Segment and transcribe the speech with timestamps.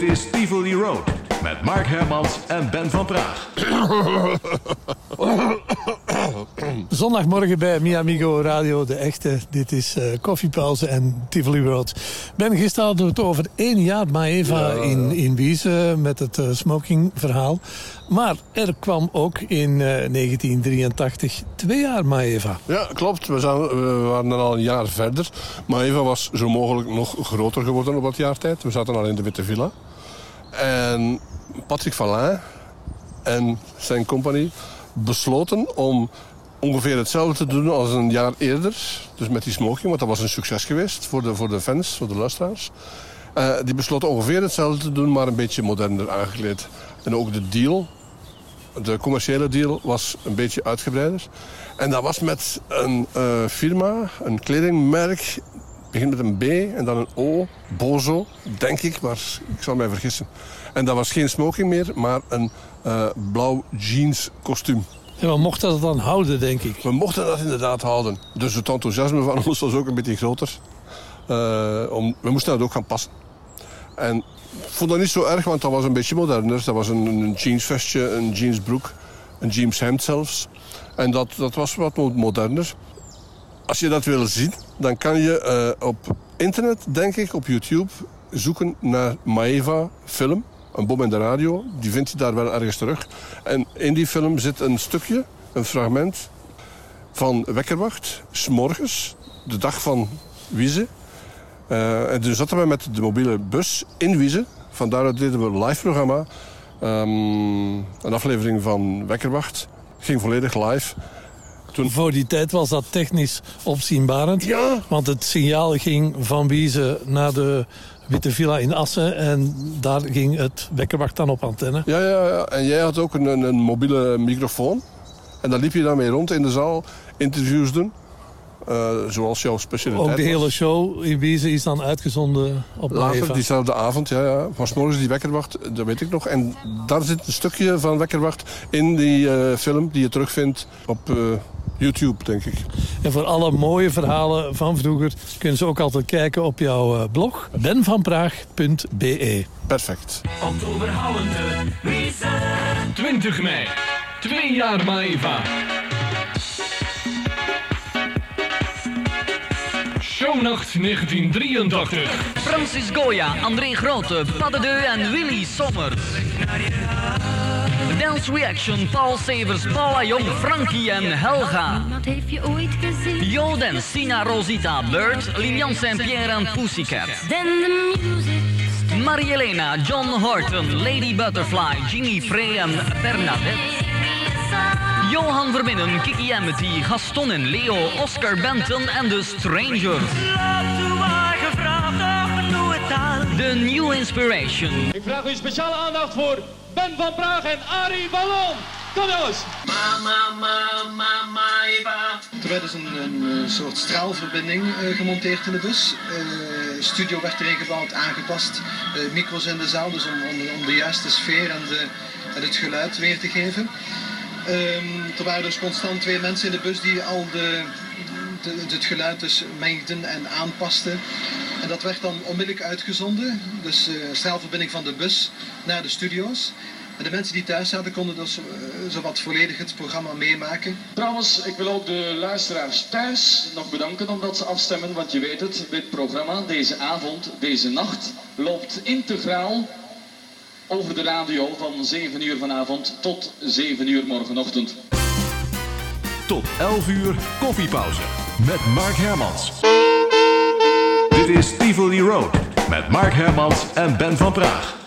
[0.00, 1.04] Dit is Tivoli Road
[1.42, 3.48] met Mark Hermans en Ben van Praag.
[6.96, 9.38] Zondagmorgen bij Miamigo Radio, de echte.
[9.50, 11.94] Dit is uh, Koffiepauze en Tivoli Road.
[12.36, 17.58] Ben, gisteren hadden we het over één jaar Maeva in, in met het uh, smokingverhaal.
[18.08, 22.58] Maar er kwam ook in uh, 1983 twee jaar Maeva.
[22.66, 23.26] Ja, klopt.
[23.26, 25.28] We, zijn, we waren dan al een jaar verder.
[25.66, 28.62] Maeva was zo mogelijk nog groter geworden op dat jaar tijd.
[28.62, 29.70] We zaten al in de Witte Villa.
[30.50, 31.20] En
[31.66, 32.38] Patrick Vallin
[33.22, 34.50] en zijn compagnie
[34.92, 36.10] besloten om
[36.58, 38.76] ongeveer hetzelfde te doen als een jaar eerder.
[39.14, 41.96] Dus met die smoking, want dat was een succes geweest voor de, voor de fans,
[41.96, 42.70] voor de luisteraars.
[43.38, 46.68] Uh, die besloten ongeveer hetzelfde te doen, maar een beetje moderner aangekleed.
[47.04, 47.86] En ook de deal,
[48.82, 51.22] de commerciële deal, was een beetje uitgebreider.
[51.76, 55.38] En dat was met een uh, firma, een kledingmerk
[55.90, 57.46] begint met een B en dan een O.
[57.76, 58.26] Bozo,
[58.58, 59.18] denk ik, maar
[59.56, 60.26] ik zal mij vergissen.
[60.72, 62.50] En dat was geen smoking meer, maar een
[62.86, 64.84] uh, blauw jeans kostuum.
[65.18, 66.82] En we mochten dat dan houden, denk ik.
[66.82, 68.16] We mochten dat inderdaad houden.
[68.34, 70.58] Dus het enthousiasme van ons was ook een beetje groter.
[71.30, 73.10] Uh, om, we moesten dat ook gaan passen.
[73.94, 76.64] En ik vond dat niet zo erg, want dat was een beetje moderner.
[76.64, 78.92] Dat was een, jeansvestje, een jeansbroek,
[79.40, 80.48] een jeanshemd zelfs.
[80.96, 82.74] En dat, dat was wat moderner.
[83.66, 85.96] Als je dat wil zien, dan kan je uh, op
[86.36, 87.90] internet, denk ik, op YouTube...
[88.30, 90.44] zoeken naar Maeva film
[90.76, 91.64] een bom in de radio.
[91.80, 93.06] Die vindt je daar wel ergens terug.
[93.44, 96.28] En in die film zit een stukje, een fragment
[97.12, 99.14] van Wekkerwacht, s'morgens,
[99.46, 100.08] de dag van
[100.48, 100.86] Wiese.
[101.68, 104.44] Uh, en toen zaten we met de mobiele bus in Wiese.
[104.70, 106.26] Vandaar deden we een live programma.
[106.82, 109.68] Um, een aflevering van Wekkerwacht.
[109.98, 110.94] Ging volledig live.
[111.72, 111.90] Toen...
[111.90, 114.44] Voor die tijd was dat technisch opzienbarend.
[114.44, 114.82] Ja.
[114.88, 117.66] Want het signaal ging van Wiese naar de
[118.06, 119.16] Witte Villa in Assen.
[119.16, 121.82] En daar ging het wekkerwacht dan op antenne.
[121.86, 122.44] Ja, ja, ja.
[122.44, 124.82] en jij had ook een, een, mobiele microfoon.
[125.42, 126.84] En daar liep je dan mee rond in de zaal,
[127.16, 127.92] interviews doen.
[128.68, 133.32] Uh, zoals jouw specialiteit Ook de hele show in Wiese is dan uitgezonden op Later,
[133.32, 134.22] diezelfde avond, ja.
[134.22, 134.48] ja.
[134.52, 136.26] Van morgens die wekkerwacht, dat weet ik nog.
[136.26, 136.54] En
[136.86, 140.98] daar zit een stukje van wekkerwacht in die uh, film die je terugvindt op...
[141.10, 141.16] Uh,
[141.78, 142.54] YouTube, denk ik.
[143.02, 147.50] En voor alle mooie verhalen van vroeger kunnen ze ook altijd kijken op jouw blog
[147.56, 149.44] benvanpraag.be.
[149.66, 150.20] Perfect.
[150.42, 151.72] Oktoberhalende,
[152.94, 153.66] 20 mei,
[154.20, 155.42] twee jaar Maeva.
[160.36, 162.08] Shownacht 1983.
[162.44, 165.90] Francis Goya, André Grote, Padde en Willy Sommer.
[167.98, 171.82] Dance Reaction, Paul Severs, Paula Jong, Frankie en Helga.
[173.22, 177.08] Joden, Sina Rosita, Bird, Lilian Saint-Pierre en Pussycat.
[179.02, 182.72] Marie-Helena, John Horton, Lady Butterfly, Jimmy Frey en
[183.02, 183.85] Bernadette.
[185.10, 190.04] Johan Verbinnen, Kiki Amity, Gaston en Leo, Oscar Benton en The Strangers.
[193.36, 194.90] The New Inspiration.
[194.92, 196.38] Ik vraag u speciale aandacht voor
[196.74, 198.56] Ben van Praag en Arie Ballon.
[198.94, 199.38] Kom jongens.
[199.66, 202.20] Mama, mama, mama.
[202.42, 205.94] Er werd dus een, een soort straalverbinding uh, gemonteerd in de bus.
[206.10, 208.60] Uh, studio werd erin gebouwd, aangepast.
[208.96, 211.86] Uh, micro's in de zaal, dus om, om, om de juiste sfeer en, de,
[212.34, 213.68] en het geluid weer te geven.
[214.48, 217.62] Um, er waren dus constant twee mensen in de bus die al de,
[218.68, 221.00] het geluid dus mengden en aanpasten.
[221.62, 223.40] En dat werd dan onmiddellijk uitgezonden.
[223.62, 225.30] Dus uh, straalverbinding van de bus
[225.64, 226.52] naar de studio's.
[226.96, 228.44] En de mensen die thuis zaten konden dus uh,
[228.90, 230.78] zowat volledig het programma meemaken.
[230.92, 234.92] Trouwens, ik wil ook de luisteraars thuis nog bedanken omdat ze afstemmen.
[234.92, 239.68] Want je weet het, dit programma, deze avond, deze nacht, loopt integraal
[240.68, 244.74] over de radio van 7 uur vanavond tot 7 uur morgenochtend.
[246.26, 248.02] Tot 11 uur koffiepauze
[248.46, 249.52] met Mark Hermans.
[251.08, 252.30] Dit is Tivoli Road
[252.68, 254.85] met Mark Hermans en Ben van Praag.